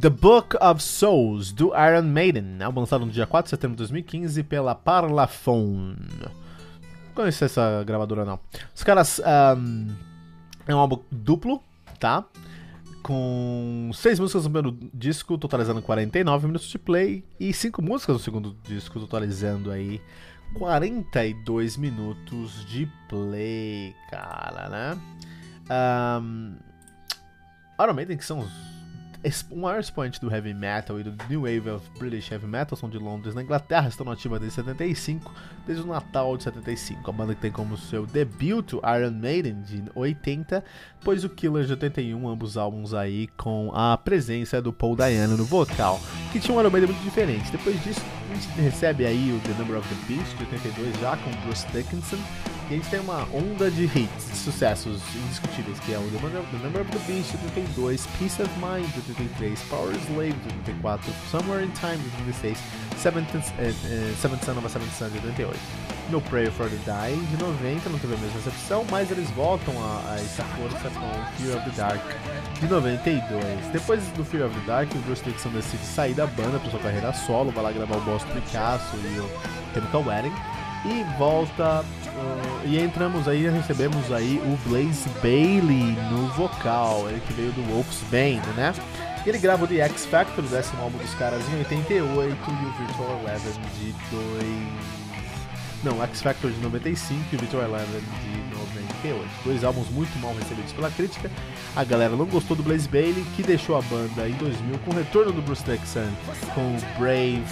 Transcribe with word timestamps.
The 0.00 0.10
Book 0.10 0.56
of 0.60 0.80
Souls, 0.80 1.50
do 1.50 1.72
Iron 1.74 2.02
Maiden, 2.02 2.62
álbum 2.62 2.80
lançado 2.80 3.04
no 3.04 3.10
dia 3.10 3.26
4 3.26 3.46
de 3.46 3.50
setembro 3.50 3.74
de 3.74 3.78
2015 3.78 4.44
pela 4.44 4.72
Parlophone. 4.72 5.96
Não 6.20 7.14
conheci 7.14 7.42
essa 7.42 7.82
gravadora 7.84 8.24
não. 8.24 8.38
Os 8.72 8.84
caras. 8.84 9.20
Um, 9.56 9.88
é 10.68 10.74
um 10.74 10.78
álbum 10.78 11.00
duplo, 11.10 11.60
tá? 11.98 12.24
Com 13.02 13.90
seis 13.92 14.20
músicas 14.20 14.44
no 14.44 14.50
primeiro 14.50 14.78
disco, 14.94 15.36
totalizando 15.36 15.82
49 15.82 16.46
minutos 16.46 16.68
de 16.68 16.78
play, 16.78 17.24
e 17.40 17.52
cinco 17.52 17.82
músicas 17.82 18.14
no 18.14 18.22
segundo 18.22 18.56
disco, 18.62 19.00
totalizando 19.00 19.72
aí 19.72 20.00
42 20.54 21.76
minutos 21.76 22.64
de 22.66 22.88
play, 23.08 23.96
cara, 24.10 24.68
né? 24.68 24.98
Um, 26.22 26.54
Iron 27.82 27.94
Maiden, 27.94 28.16
que 28.16 28.24
são 28.24 28.38
os 28.40 28.77
o 29.50 29.56
maior 29.56 29.80
expoente 29.80 30.20
do 30.20 30.32
heavy 30.32 30.54
metal 30.54 31.00
e 31.00 31.02
do 31.02 31.12
New 31.28 31.40
Wave 31.40 31.70
of 31.70 31.90
British 31.98 32.30
Heavy 32.30 32.46
Metal 32.46 32.78
são 32.78 32.88
de 32.88 32.98
Londres, 32.98 33.34
na 33.34 33.42
Inglaterra, 33.42 33.88
estão 33.88 34.06
nativa 34.06 34.38
desde 34.38 34.56
75, 34.56 35.32
desde 35.66 35.82
o 35.82 35.86
Natal 35.88 36.36
de 36.36 36.44
75. 36.44 37.10
A 37.10 37.12
banda 37.12 37.34
que 37.34 37.40
tem 37.40 37.50
como 37.50 37.76
seu 37.76 38.06
debut 38.06 38.74
Iron 38.74 39.10
Maiden 39.10 39.60
de 39.62 39.82
80, 39.94 40.64
pois 41.02 41.24
o 41.24 41.28
Killer 41.28 41.64
de 41.64 41.72
81, 41.72 42.28
ambos 42.28 42.56
álbuns 42.56 42.94
aí 42.94 43.26
com 43.36 43.72
a 43.74 43.96
presença 43.96 44.62
do 44.62 44.72
Paul 44.72 44.94
Dayano 44.94 45.36
no 45.36 45.44
vocal, 45.44 46.00
que 46.30 46.38
tinha 46.38 46.56
um 46.56 46.60
Iron 46.60 46.70
Maiden 46.70 46.90
muito 46.90 47.02
diferente. 47.02 47.50
Depois 47.50 47.82
disso, 47.82 48.00
a 48.30 48.34
gente 48.34 48.48
recebe 48.60 49.04
aí 49.04 49.32
o 49.32 49.40
The 49.40 49.58
Number 49.58 49.78
of 49.78 49.88
the 49.88 50.14
Beast 50.14 50.36
de 50.36 50.44
82 50.44 51.00
já 51.00 51.16
com 51.16 51.30
Bruce 51.44 51.66
Dickinson 51.72 52.18
e 52.70 52.74
gente 52.74 52.90
tem 52.90 53.00
uma 53.00 53.26
onda 53.32 53.70
de 53.70 53.84
hits, 53.84 54.30
de 54.30 54.36
sucessos 54.36 55.00
indiscutíveis, 55.14 55.80
que 55.80 55.94
é 55.94 55.98
o 55.98 56.02
The 56.02 56.58
Number, 56.62 56.82
of 56.82 56.90
the 56.90 56.98
Beast 57.10 57.30
de 57.30 57.46
82, 57.46 58.06
Peace 58.18 58.42
of 58.42 58.50
Mind 58.60 58.86
de 58.92 59.10
83, 59.12 59.58
Power 59.70 59.94
Slave 59.94 60.32
de 60.32 60.72
84, 60.72 61.12
Somewhere 61.30 61.64
in 61.64 61.70
Time 61.70 61.96
de 61.96 62.08
86, 62.28 62.58
Seventh, 62.98 63.34
uh, 63.34 63.38
uh, 63.38 64.16
Seventh 64.16 64.44
Son 64.44 64.58
of 64.58 64.66
a 64.66 64.68
Seventh 64.68 64.92
Son 64.92 65.08
de 65.08 65.18
88. 65.18 65.58
No 66.10 66.20
Prayer 66.20 66.50
for 66.50 66.68
the 66.68 66.76
Die 66.76 67.16
de 67.30 67.42
90, 67.42 67.88
não 67.88 67.98
teve 67.98 68.14
a 68.14 68.18
mesma 68.18 68.36
recepção, 68.36 68.84
mas 68.90 69.10
eles 69.10 69.30
voltam 69.30 69.74
a, 69.82 70.12
a 70.12 70.14
essa 70.16 70.44
força 70.44 70.90
com 70.90 71.42
Fear 71.42 71.56
of 71.56 71.70
the 71.70 71.76
Dark 71.76 72.02
de 72.60 72.66
92. 72.66 73.44
Depois 73.72 74.02
do 74.08 74.24
Fear 74.24 74.46
of 74.46 74.60
the 74.60 74.66
Dark, 74.66 74.94
o 74.94 74.98
Bruce 74.98 75.24
Dixon 75.24 75.50
decide 75.50 75.84
sair 75.84 76.12
da 76.12 76.26
banda 76.26 76.58
para 76.58 76.70
sua 76.70 76.80
carreira 76.80 77.14
solo, 77.14 77.50
vai 77.50 77.64
lá 77.64 77.72
gravar 77.72 77.96
o 77.96 78.00
Boss 78.02 78.24
Picasso 78.24 78.94
e 78.96 79.20
o 79.20 79.28
Chemical 79.72 80.04
Wedding 80.06 80.57
e 80.84 81.04
volta 81.18 81.82
uh, 81.82 82.66
e 82.66 82.78
entramos 82.78 83.26
aí 83.28 83.48
recebemos 83.48 84.12
aí 84.12 84.40
o 84.44 84.68
Blaze 84.68 85.08
Bailey 85.22 85.96
no 86.10 86.28
vocal 86.28 87.08
ele 87.08 87.20
que 87.26 87.32
veio 87.32 87.52
do 87.52 87.62
Wolf's 87.72 88.02
Band 88.10 88.42
né 88.54 88.72
ele 89.26 89.38
grava 89.38 89.64
o 89.64 89.66
The 89.66 89.80
X 89.80 90.06
Factor 90.06 90.44
o 90.44 90.48
décimo 90.48 90.82
álbum 90.82 90.98
dos 90.98 91.14
caras 91.14 91.42
em 91.50 91.58
88 91.58 91.96
e 91.96 92.66
o 92.66 92.86
Virtual 92.86 93.20
Eleven 93.20 93.52
de 93.78 93.92
2 94.10 94.98
não, 95.84 96.02
X 96.02 96.22
Factor 96.22 96.50
de 96.50 96.58
95 96.58 97.24
e 97.32 97.36
o 97.36 97.38
Virtual 97.38 97.62
Eleven 97.62 98.00
de 98.00 98.56
98. 98.56 99.24
Dois 99.44 99.62
álbuns 99.62 99.88
muito 99.90 100.18
mal 100.18 100.34
recebidos 100.34 100.72
pela 100.72 100.90
crítica. 100.90 101.30
A 101.76 101.84
galera 101.84 102.16
não 102.16 102.26
gostou 102.26 102.56
do 102.56 102.64
Blaze 102.64 102.88
Bailey, 102.88 103.24
que 103.36 103.44
deixou 103.44 103.76
a 103.76 103.82
banda 103.82 104.28
em 104.28 104.32
2000 104.32 104.78
com 104.80 104.90
o 104.90 104.94
retorno 104.94 105.32
do 105.32 105.40
Bruce 105.40 105.62
Dixon 105.62 106.10
com 106.52 106.76
Brave 106.98 107.44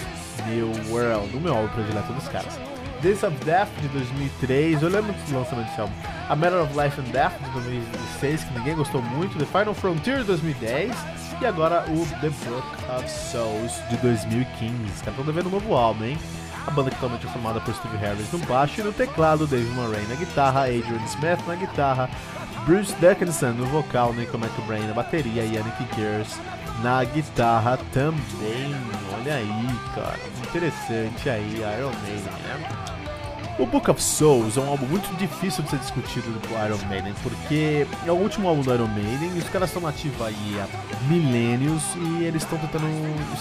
New 0.49 0.71
World, 0.89 1.35
o 1.37 1.39
meu 1.39 1.55
álbum 1.55 1.69
predileto 1.69 2.11
dos 2.11 2.27
caras. 2.27 2.59
Days 3.01 3.23
of 3.23 3.35
Death 3.45 3.69
de 3.81 3.87
2003, 3.89 4.81
eu 4.81 4.89
lembro 4.89 5.13
do 5.13 5.37
lançamento 5.37 5.67
desse 5.67 5.81
álbum. 5.81 5.93
A 6.29 6.35
Matter 6.35 6.61
of 6.63 6.73
Life 6.79 6.99
and 6.99 7.11
Death 7.11 7.33
de 7.43 7.49
2006, 7.51 8.43
que 8.43 8.53
ninguém 8.57 8.75
gostou 8.75 9.01
muito. 9.01 9.37
The 9.37 9.45
Final 9.45 9.73
Frontier 9.73 10.19
de 10.19 10.23
2010. 10.25 10.91
E 11.39 11.45
agora 11.45 11.85
o 11.89 12.05
The 12.19 12.29
Book 12.29 12.67
of 12.97 13.09
Souls 13.09 13.73
de 13.89 13.97
2015. 13.97 14.73
Os 14.73 15.01
caras 15.01 15.19
estão 15.19 15.25
devendo 15.25 15.47
um 15.47 15.51
novo 15.51 15.75
álbum, 15.75 16.05
hein? 16.05 16.17
A 16.65 16.71
banda 16.71 16.89
que 16.89 16.95
totalmente 16.95 17.27
é 17.27 17.29
formada 17.29 17.61
por 17.61 17.73
Steve 17.75 17.97
Harris 17.97 18.31
no 18.31 18.39
baixo 18.39 18.81
e 18.81 18.83
no 18.83 18.91
teclado, 18.91 19.45
Dave 19.45 19.69
Murray 19.71 20.05
na 20.07 20.15
guitarra, 20.15 20.63
Adrian 20.63 21.05
Smith 21.05 21.39
na 21.47 21.55
guitarra, 21.55 22.09
Bruce 22.65 22.93
Dickinson 22.95 23.51
no 23.51 23.65
vocal, 23.67 24.13
Nico 24.13 24.37
McBrain 24.37 24.85
na 24.87 24.93
bateria 24.93 25.43
e 25.43 25.55
Yannick 25.55 25.95
Gears 25.95 26.37
na 26.81 27.03
guitarra 27.03 27.77
também. 27.91 28.75
Olha 29.13 29.35
aí, 29.35 29.79
cara, 29.95 30.19
interessante 30.43 31.29
aí, 31.29 31.55
Iron 31.55 31.91
Maiden, 32.03 32.33
né? 32.43 32.69
O 33.59 33.65
Book 33.65 33.89
of 33.89 33.99
Souls 33.99 34.55
é 34.55 34.59
um 34.59 34.69
álbum 34.69 34.85
muito 34.85 35.11
difícil 35.17 35.63
de 35.63 35.71
ser 35.71 35.79
discutido 35.79 36.27
do 36.29 36.65
Iron 36.65 36.77
Maiden, 36.87 37.15
porque 37.23 37.87
é 38.05 38.11
o 38.11 38.15
último 38.15 38.47
álbum 38.47 38.61
do 38.61 38.71
Iron 38.71 38.87
Maiden 38.87 39.31
e 39.35 39.39
os 39.39 39.49
caras 39.49 39.69
estão 39.69 39.81
nativos 39.81 40.21
aí 40.21 40.59
há 40.59 40.67
milênios 41.09 41.81
e 41.95 42.23
eles 42.23 42.43
estão 42.43 42.59
tentando 42.59 42.85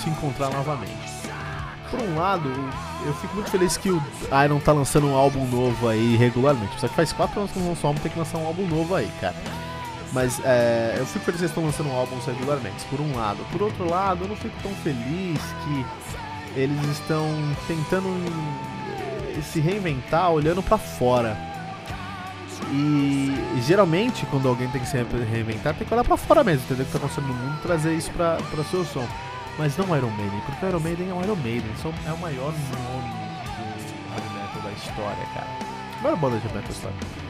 se 0.02 0.08
encontrar 0.08 0.48
novamente. 0.48 1.26
por 1.90 2.00
um 2.00 2.16
lado, 2.16 2.50
eu 3.04 3.14
fico 3.14 3.34
muito 3.34 3.50
feliz 3.50 3.76
que 3.76 3.90
o 3.90 4.02
Iron 4.44 4.58
tá 4.58 4.72
lançando 4.72 5.06
um 5.06 5.14
álbum 5.14 5.46
novo 5.46 5.88
aí 5.88 6.16
regularmente. 6.16 6.80
Só 6.80 6.88
que 6.88 6.94
faz 6.94 7.12
4 7.12 7.38
anos 7.38 7.52
que 7.52 7.58
não 7.58 7.68
lançou 7.68 7.88
um 7.88 7.92
álbum, 7.92 8.00
tem 8.00 8.12
que 8.12 8.18
lançar 8.18 8.38
um 8.38 8.46
álbum 8.46 8.66
novo 8.66 8.94
aí, 8.94 9.10
cara. 9.20 9.34
Mas 10.12 10.40
é, 10.44 10.96
eu 10.98 11.06
fico 11.06 11.24
feliz 11.24 11.38
que 11.38 11.44
eles 11.44 11.50
estão 11.50 11.64
lançando 11.64 11.90
álbuns 11.90 12.24
regularmente, 12.24 12.84
por 12.90 13.00
um 13.00 13.16
lado. 13.16 13.44
Por 13.50 13.62
outro 13.62 13.88
lado, 13.88 14.24
eu 14.24 14.28
não 14.28 14.36
fico 14.36 14.54
tão 14.62 14.72
feliz 14.76 15.40
que 15.64 15.86
eles 16.58 16.82
estão 16.90 17.28
tentando 17.66 18.08
se 19.42 19.60
reinventar 19.60 20.30
olhando 20.30 20.62
para 20.62 20.78
fora. 20.78 21.36
E 22.72 23.60
geralmente, 23.66 24.26
quando 24.26 24.48
alguém 24.48 24.68
tem 24.68 24.80
que 24.80 24.88
se 24.88 24.96
reinventar, 24.96 25.74
tem 25.74 25.86
que 25.86 25.92
olhar 25.92 26.04
pra 26.04 26.16
fora 26.16 26.42
mesmo, 26.42 26.64
entender 26.64 26.82
o 26.82 26.86
que 26.86 26.92
tá 26.92 26.98
acontecendo 26.98 27.28
no 27.28 27.34
mundo 27.34 27.58
e 27.58 27.62
trazer 27.62 27.94
isso 27.94 28.10
pra, 28.10 28.36
pra 28.50 28.64
seu 28.64 28.84
som. 28.84 29.06
Mas 29.58 29.76
não 29.76 29.96
Iron 29.96 30.10
Maiden, 30.10 30.40
porque 30.44 30.64
o 30.64 30.68
Iron 30.68 30.80
Maiden 30.80 31.10
é 31.10 31.12
o 31.12 31.22
Iron 31.22 31.36
Maiden, 31.36 31.70
é 32.06 32.12
o 32.12 32.18
maior 32.18 32.52
nome 32.52 33.10
do 33.56 34.14
heavy 34.14 34.34
metal 34.34 34.62
da 34.62 34.70
história, 34.72 35.26
cara. 35.34 35.46
A 35.98 36.02
maior 36.02 36.16
banda 36.16 36.38
de 36.38 36.46
heavy 36.46 36.56
metal 36.56 36.68
da 36.68 36.74
história. 36.74 37.25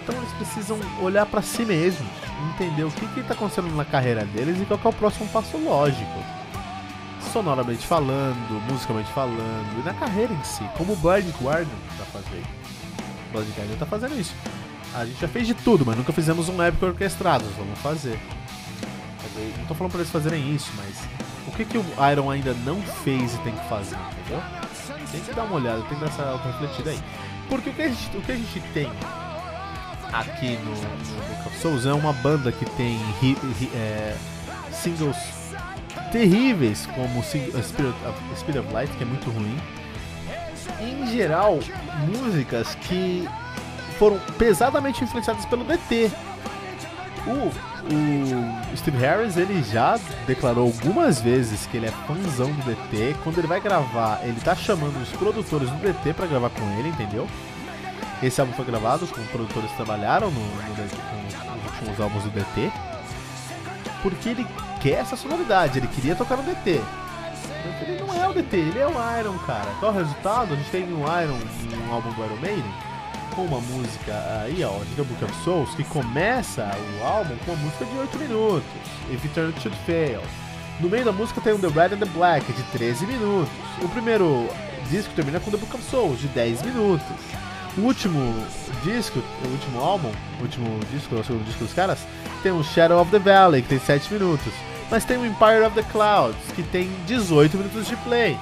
Então 0.00 0.16
eles 0.16 0.32
precisam 0.32 0.78
olhar 1.00 1.26
para 1.26 1.42
si 1.42 1.64
mesmos, 1.64 2.08
entender 2.54 2.84
o 2.84 2.90
que 2.90 3.20
está 3.20 3.34
acontecendo 3.34 3.74
na 3.74 3.84
carreira 3.84 4.24
deles 4.24 4.60
e 4.60 4.64
qual 4.64 4.80
é 4.82 4.88
o 4.88 4.92
próximo 4.92 5.28
passo 5.28 5.58
lógico. 5.58 6.24
Sonoramente 7.32 7.86
falando, 7.86 8.62
musicalmente 8.70 9.10
falando, 9.12 9.80
e 9.80 9.84
na 9.84 9.94
carreira 9.94 10.32
em 10.32 10.44
si, 10.44 10.64
como 10.76 10.94
o 10.94 10.96
Blind 10.96 11.28
Guardian 11.40 11.68
está 11.92 12.04
fazendo. 12.06 12.46
O 13.28 13.32
Blind 13.32 13.56
Guardian 13.56 13.74
está 13.74 13.86
fazendo 13.86 14.18
isso. 14.18 14.34
A 14.94 15.04
gente 15.06 15.20
já 15.20 15.28
fez 15.28 15.46
de 15.46 15.54
tudo, 15.54 15.86
mas 15.86 15.96
nunca 15.96 16.12
fizemos 16.12 16.48
um 16.48 16.62
épico 16.62 16.86
orquestrado, 16.86 17.44
vamos 17.56 17.78
fazer. 17.78 18.18
Não 19.58 19.66
tô 19.66 19.74
falando 19.74 19.92
pra 19.92 20.00
eles 20.00 20.12
fazerem 20.12 20.54
isso, 20.54 20.70
mas 20.76 21.08
o 21.46 21.52
que, 21.52 21.64
que 21.64 21.78
o 21.78 21.84
Iron 22.10 22.30
ainda 22.30 22.52
não 22.66 22.82
fez 22.82 23.34
e 23.34 23.38
tem 23.38 23.54
que 23.54 23.68
fazer, 23.68 23.96
entendeu? 23.96 24.42
Tem 25.10 25.20
que 25.20 25.32
dar 25.32 25.44
uma 25.44 25.56
olhada, 25.56 25.82
tem 25.82 25.98
que 25.98 26.04
dar 26.04 26.10
essa 26.10 26.36
refletida 26.44 26.90
aí. 26.90 27.00
Porque 27.48 27.70
o 27.70 27.72
que 27.72 27.82
a 27.82 27.88
gente, 27.88 28.16
o 28.16 28.20
que 28.20 28.32
a 28.32 28.36
gente 28.36 28.60
tem 28.74 28.90
aqui 30.12 30.58
no, 30.58 30.70
no 31.44 31.60
Souls 31.60 31.86
é 31.86 31.92
uma 31.92 32.12
banda 32.12 32.52
que 32.52 32.64
tem 32.76 32.98
ri, 33.20 33.36
ri, 33.58 33.70
é, 33.74 34.16
singles 34.70 35.16
terríveis, 36.10 36.86
como 36.94 37.22
Spirit 37.22 37.96
of, 38.06 38.18
Spirit 38.36 38.58
of 38.58 38.72
Light, 38.72 38.92
que 38.96 39.02
é 39.02 39.06
muito 39.06 39.30
ruim. 39.30 39.56
Em 40.80 41.06
geral, 41.06 41.58
músicas 42.06 42.74
que 42.74 43.26
foram 43.98 44.18
pesadamente 44.38 45.02
influenciadas 45.02 45.44
pelo 45.46 45.64
DT. 45.64 46.10
O, 47.26 48.72
o 48.72 48.76
Steve 48.76 48.98
Harris 48.98 49.36
ele 49.36 49.62
já 49.62 49.98
declarou 50.26 50.66
algumas 50.66 51.20
vezes 51.20 51.66
que 51.66 51.76
ele 51.76 51.86
é 51.86 51.92
fãzão 52.06 52.52
do 52.52 52.62
DT. 52.62 53.16
Quando 53.22 53.38
ele 53.38 53.46
vai 53.46 53.60
gravar, 53.60 54.20
ele 54.24 54.40
tá 54.40 54.54
chamando 54.54 55.00
os 55.00 55.08
produtores 55.10 55.70
do 55.70 55.76
DT 55.76 56.14
para 56.14 56.26
gravar 56.26 56.50
com 56.50 56.78
ele, 56.78 56.88
entendeu? 56.88 57.28
Esse 58.22 58.40
álbum 58.40 58.52
foi 58.52 58.64
gravado 58.64 59.06
com 59.08 59.20
produtores 59.26 59.68
que 59.70 59.76
trabalharam 59.76 60.30
no, 60.30 60.40
no, 60.40 60.46
no, 60.46 61.54
nos 61.56 61.72
últimos 61.72 62.00
álbuns 62.00 62.22
do 62.22 62.30
DT. 62.30 62.70
Porque 64.00 64.28
ele 64.28 64.46
quer 64.80 65.00
essa 65.00 65.16
sonoridade, 65.16 65.78
ele 65.78 65.88
queria 65.88 66.14
tocar 66.14 66.36
no 66.36 66.44
DT. 66.44 66.80
Ele 67.80 68.00
não 68.00 68.14
é 68.14 68.28
o 68.28 68.32
DT, 68.32 68.56
ele 68.56 68.78
é 68.78 68.86
o 68.86 69.18
Iron, 69.18 69.36
cara. 69.46 69.70
Qual 69.80 69.92
o 69.92 69.96
resultado? 69.96 70.54
A 70.54 70.56
gente 70.56 70.70
tem 70.70 70.84
um 70.84 71.00
Iron, 71.00 71.38
um 71.88 71.92
álbum 71.92 72.12
do 72.12 72.24
Iron 72.24 72.36
Maiden, 72.36 72.74
com 73.34 73.42
uma 73.42 73.60
música 73.60 74.12
aí, 74.44 74.62
ó, 74.62 74.78
The 74.96 75.02
Book 75.02 75.24
of 75.24 75.34
Souls, 75.42 75.74
que 75.74 75.84
começa 75.84 76.70
o 77.00 77.04
álbum 77.04 77.36
com 77.44 77.52
uma 77.52 77.62
música 77.62 77.84
de 77.84 77.96
8 77.96 78.18
minutos, 78.18 78.64
If 79.10 79.24
Eternity 79.24 79.60
Should 79.60 79.78
Fail. 79.84 80.20
No 80.80 80.88
meio 80.88 81.04
da 81.04 81.12
música 81.12 81.40
tem 81.40 81.52
um 81.52 81.58
The 81.58 81.68
Red 81.68 81.94
and 81.94 81.98
the 81.98 82.06
Black, 82.06 82.52
de 82.52 82.62
13 82.64 83.06
minutos. 83.06 83.52
O 83.82 83.88
primeiro 83.88 84.48
disco 84.90 85.12
termina 85.14 85.40
com 85.40 85.50
The 85.50 85.56
Book 85.56 85.74
of 85.74 85.84
Souls, 85.84 86.20
de 86.20 86.28
10 86.28 86.62
minutos. 86.62 87.06
O 87.76 87.82
último 87.82 88.46
disco, 88.84 89.18
o 89.44 89.48
último 89.48 89.80
álbum, 89.80 90.12
o 90.38 90.42
último 90.42 90.78
disco, 90.90 91.14
o 91.14 91.24
segundo 91.24 91.44
disco 91.44 91.64
dos 91.64 91.72
caras, 91.72 92.00
tem 92.42 92.52
o 92.52 92.62
Shadow 92.62 93.00
of 93.00 93.10
the 93.10 93.18
Valley, 93.18 93.62
que 93.62 93.68
tem 93.68 93.78
7 93.78 94.12
minutos. 94.12 94.52
Mas 94.90 95.06
tem 95.06 95.16
o 95.16 95.24
Empire 95.24 95.62
of 95.66 95.74
the 95.74 95.82
Clouds, 95.90 96.52
que 96.54 96.62
tem 96.62 96.90
18 97.06 97.56
minutos 97.56 97.86
de 97.86 97.96
play. 97.96 98.38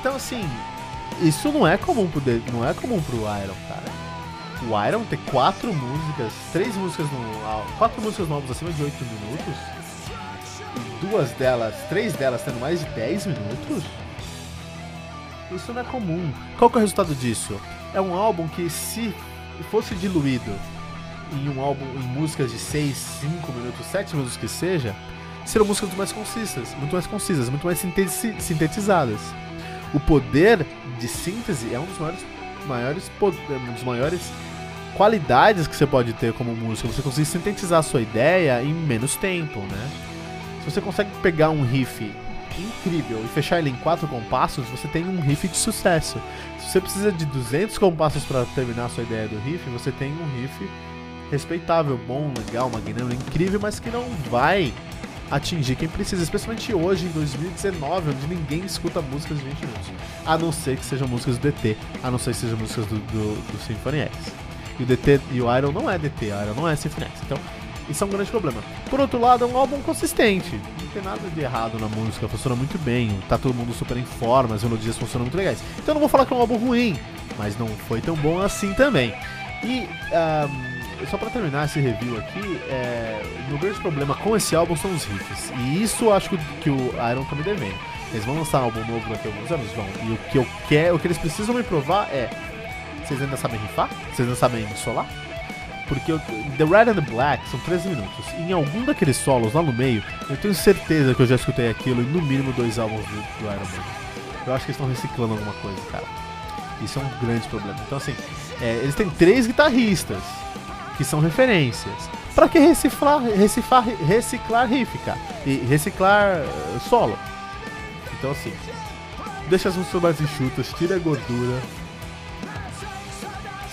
Então 0.00 0.16
assim, 0.16 0.48
isso 1.20 1.52
não 1.52 1.68
é 1.68 1.76
comum 1.76 2.08
pro, 2.08 2.22
não 2.50 2.66
é 2.66 2.72
comum 2.72 3.02
pro 3.02 3.18
Iron, 3.18 3.54
cara. 3.68 3.96
O 4.62 4.88
Iron 4.88 5.04
ter 5.04 5.18
quatro 5.30 5.74
músicas, 5.74 6.32
três 6.52 6.74
músicas 6.74 7.06
no. 7.10 7.76
quatro 7.76 8.00
músicas 8.00 8.28
novas 8.28 8.50
acima 8.50 8.72
de 8.72 8.82
8 8.82 8.96
minutos. 9.04 9.54
E 10.74 11.06
duas 11.06 11.30
delas, 11.32 11.74
três 11.90 12.14
delas 12.14 12.40
tendo 12.42 12.58
mais 12.58 12.80
de 12.80 12.86
10 12.86 13.26
minutos. 13.26 13.84
Isso 15.52 15.72
não 15.72 15.82
é 15.82 15.84
comum. 15.84 16.32
Qual 16.58 16.70
que 16.70 16.76
é 16.76 16.78
o 16.78 16.80
resultado 16.80 17.14
disso? 17.14 17.60
É 17.94 18.00
um 18.00 18.14
álbum 18.14 18.48
que 18.48 18.68
se 18.68 19.14
fosse 19.70 19.94
diluído 19.94 20.52
em 21.32 21.48
um 21.48 21.60
álbum 21.60 21.84
em 21.84 22.06
músicas 22.08 22.52
de 22.52 22.58
6, 22.58 22.96
5 22.96 23.52
minutos, 23.52 23.86
7 23.86 24.14
minutos 24.14 24.36
que 24.36 24.46
seja, 24.46 24.94
seriam 25.44 25.66
músicas 25.66 25.88
muito 25.88 25.98
mais 25.98 26.12
concisas, 26.12 26.74
muito 26.78 26.92
mais 26.92 27.06
concisas, 27.06 27.48
muito 27.48 27.66
mais 27.66 27.78
sintetizadas. 28.38 29.20
O 29.94 30.00
poder 30.00 30.66
de 30.98 31.08
síntese 31.08 31.74
é 31.74 31.80
um 31.80 31.86
dos 31.86 31.98
maiores, 31.98 32.24
maiores, 32.66 33.10
um 33.20 33.72
dos 33.72 33.82
maiores 33.82 34.20
qualidades 34.96 35.66
que 35.66 35.76
você 35.76 35.86
pode 35.86 36.12
ter 36.14 36.32
como 36.32 36.54
músico. 36.54 36.88
Você 36.88 37.02
consegue 37.02 37.26
sintetizar 37.26 37.80
a 37.80 37.82
sua 37.82 38.00
ideia 38.00 38.62
em 38.62 38.72
menos 38.72 39.16
tempo, 39.16 39.60
né? 39.60 39.90
Se 40.64 40.70
você 40.70 40.80
consegue 40.80 41.10
pegar 41.22 41.50
um 41.50 41.64
riff 41.64 42.10
incrível 42.60 43.22
e 43.24 43.28
fechar 43.28 43.58
ele 43.58 43.70
em 43.70 43.76
quatro 43.76 44.06
compassos, 44.08 44.66
você 44.66 44.88
tem 44.88 45.06
um 45.06 45.20
riff 45.20 45.46
de 45.48 45.56
sucesso. 45.56 46.20
Se 46.58 46.70
você 46.70 46.80
precisa 46.80 47.12
de 47.12 47.24
200 47.26 47.78
compassos 47.78 48.24
para 48.24 48.44
terminar 48.54 48.86
a 48.86 48.88
sua 48.88 49.04
ideia 49.04 49.28
do 49.28 49.38
riff, 49.40 49.68
você 49.70 49.92
tem 49.92 50.12
um 50.12 50.40
riff 50.40 50.68
respeitável, 51.30 51.98
bom, 52.06 52.32
legal, 52.46 52.68
uma 52.68 52.80
incrível, 53.14 53.58
mas 53.60 53.80
que 53.80 53.90
não 53.90 54.04
vai 54.30 54.72
atingir 55.30 55.74
quem 55.74 55.88
precisa, 55.88 56.22
especialmente 56.22 56.72
hoje, 56.72 57.06
em 57.06 57.10
2019, 57.10 58.10
onde 58.10 58.26
ninguém 58.28 58.64
escuta 58.64 59.00
músicas 59.00 59.38
de 59.38 59.44
20 59.44 59.60
minutos. 59.60 59.88
A 60.24 60.38
não 60.38 60.52
ser 60.52 60.76
que 60.76 60.84
sejam 60.84 61.08
músicas 61.08 61.38
do 61.38 61.50
DT, 61.50 61.76
a 62.02 62.10
não 62.10 62.18
ser 62.18 62.30
que 62.30 62.36
sejam 62.36 62.56
músicas 62.58 62.86
do, 62.86 62.96
do, 62.96 63.52
do 63.52 63.64
Symphony 63.66 64.00
X. 64.00 64.12
E 64.78 64.82
o 64.82 64.86
DT 64.86 65.20
e 65.32 65.40
o 65.40 65.56
Iron 65.56 65.72
não 65.72 65.90
é 65.90 65.98
DT, 65.98 66.26
o 66.26 66.42
Iron 66.42 66.54
não 66.54 66.68
é 66.68 66.76
Symphony 66.76 67.06
X. 67.06 67.22
Então, 67.24 67.38
isso 67.88 68.02
é 68.02 68.06
um 68.06 68.10
grande 68.10 68.30
problema. 68.30 68.62
Por 68.88 69.00
outro 69.00 69.20
lado, 69.20 69.44
é 69.44 69.46
um 69.46 69.56
álbum 69.56 69.80
consistente. 69.82 70.60
Tem 70.96 71.04
nada 71.04 71.28
de 71.28 71.40
errado 71.42 71.78
na 71.78 71.88
música, 71.88 72.26
funciona 72.26 72.56
muito 72.56 72.78
bem. 72.78 73.10
Tá 73.28 73.36
todo 73.36 73.52
mundo 73.52 73.74
super 73.74 73.98
em 73.98 74.04
forma, 74.06 74.54
as 74.54 74.64
melodias 74.64 74.96
funcionam 74.96 75.26
muito 75.26 75.36
legais. 75.36 75.62
Então 75.78 75.92
não 75.92 76.00
vou 76.00 76.08
falar 76.08 76.24
que 76.24 76.32
é 76.32 76.36
um 76.36 76.40
álbum 76.40 76.56
ruim, 76.56 76.98
mas 77.36 77.54
não 77.58 77.68
foi 77.68 78.00
tão 78.00 78.16
bom 78.16 78.40
assim 78.40 78.72
também. 78.72 79.14
E 79.62 79.86
um, 80.10 81.06
só 81.10 81.18
para 81.18 81.28
terminar 81.28 81.66
esse 81.66 81.78
review 81.80 82.16
aqui, 82.16 82.58
é, 82.70 83.22
meu 83.46 83.58
grande 83.58 83.78
problema 83.78 84.14
com 84.14 84.34
esse 84.34 84.56
álbum 84.56 84.74
são 84.74 84.90
os 84.94 85.04
riffs. 85.04 85.52
E 85.58 85.82
isso 85.82 86.06
eu 86.06 86.14
acho 86.14 86.30
que, 86.62 86.70
o 86.70 86.94
Iron 87.10 87.24
tá 87.24 87.36
me. 87.36 87.74
Eles 88.12 88.24
vão 88.24 88.38
lançar 88.38 88.62
um 88.62 88.64
álbum 88.64 88.80
novo 88.90 89.06
daqui 89.10 89.28
a 89.28 89.30
alguns 89.30 89.50
anos? 89.50 89.70
Vão. 89.72 89.86
E 90.02 90.12
o 90.12 90.16
que 90.30 90.38
eu 90.38 90.46
quero, 90.66 90.96
o 90.96 90.98
que 90.98 91.08
eles 91.08 91.18
precisam 91.18 91.54
me 91.54 91.62
provar 91.62 92.08
é. 92.10 92.30
Vocês 93.04 93.20
ainda 93.20 93.36
sabem 93.36 93.60
riffar? 93.60 93.90
Vocês 94.14 94.26
ainda 94.26 94.34
sabem 94.34 94.66
solar? 94.76 95.06
Porque 95.88 96.10
eu, 96.10 96.18
The 96.18 96.64
Red 96.64 96.90
and 96.90 96.94
the 96.94 97.00
Black 97.00 97.48
são 97.48 97.60
13 97.60 97.88
minutos. 97.88 98.26
Em 98.38 98.52
algum 98.52 98.84
daqueles 98.84 99.16
solos 99.16 99.52
lá 99.52 99.62
no 99.62 99.72
meio, 99.72 100.02
eu 100.28 100.36
tenho 100.36 100.54
certeza 100.54 101.14
que 101.14 101.22
eu 101.22 101.26
já 101.26 101.36
escutei 101.36 101.68
aquilo 101.68 102.02
em 102.02 102.06
no 102.06 102.20
mínimo 102.20 102.52
dois 102.52 102.78
álbuns 102.78 103.04
do, 103.06 103.14
do 103.14 103.44
Iron 103.44 103.60
Man. 103.60 103.84
Eu 104.46 104.54
acho 104.54 104.64
que 104.64 104.70
eles 104.70 104.80
estão 104.80 104.88
reciclando 104.88 105.34
alguma 105.34 105.52
coisa, 105.54 105.80
cara. 105.90 106.04
Isso 106.82 106.98
é 106.98 107.02
um 107.02 107.26
grande 107.26 107.48
problema. 107.48 107.78
Então, 107.86 107.98
assim, 107.98 108.14
é, 108.60 108.80
eles 108.82 108.94
têm 108.94 109.08
três 109.10 109.46
guitarristas 109.46 110.22
que 110.96 111.04
são 111.04 111.20
referências. 111.20 112.10
Pra 112.34 112.48
que 112.48 112.58
reciclar, 112.58 113.22
reciclar, 113.22 113.84
reciclar 113.84 114.68
riff, 114.68 114.98
cara? 114.98 115.18
E 115.44 115.56
reciclar 115.56 116.38
uh, 116.38 116.80
solo. 116.80 117.18
Então, 118.18 118.30
assim, 118.30 118.52
deixa 119.48 119.68
as 119.68 119.76
músicas 119.76 120.02
mais 120.02 120.20
enxutas, 120.20 120.72
tira 120.76 120.96
a 120.96 120.98
gordura, 120.98 121.60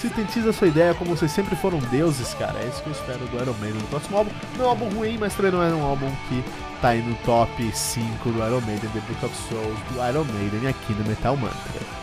Sintetiza 0.04 0.52
sua 0.52 0.68
ideia 0.68 0.94
como 0.94 1.16
vocês 1.16 1.32
sempre 1.32 1.56
foram 1.56 1.80
deuses, 1.80 2.34
cara. 2.34 2.60
É 2.60 2.68
isso 2.68 2.84
que 2.84 2.90
eu 2.90 2.92
espero 2.92 3.20
do 3.20 3.42
Iron 3.42 3.54
Maiden 3.62 3.80
no 3.80 3.88
próximo 3.88 4.18
álbum. 4.18 4.32
Não 4.58 4.66
é 4.66 4.68
um 4.68 4.70
álbum 4.72 4.90
ruim, 4.90 5.18
mas 5.18 5.34
também 5.34 5.50
não 5.50 5.64
é 5.64 5.74
um 5.74 5.82
álbum 5.82 6.12
que 6.28 6.44
tá 6.82 6.90
aí 6.90 7.02
no 7.02 7.16
top 7.24 7.72
5 7.74 8.30
do 8.30 8.40
Iron 8.40 8.60
Maiden, 8.60 8.90
The 8.90 9.00
Book 9.00 9.26
of 9.26 9.34
Souls 9.48 9.80
do 9.94 10.06
Iron 10.06 10.26
Maiden 10.26 10.68
aqui 10.68 10.92
no 10.92 11.08
Metal 11.08 11.38
Mantra. 11.38 12.03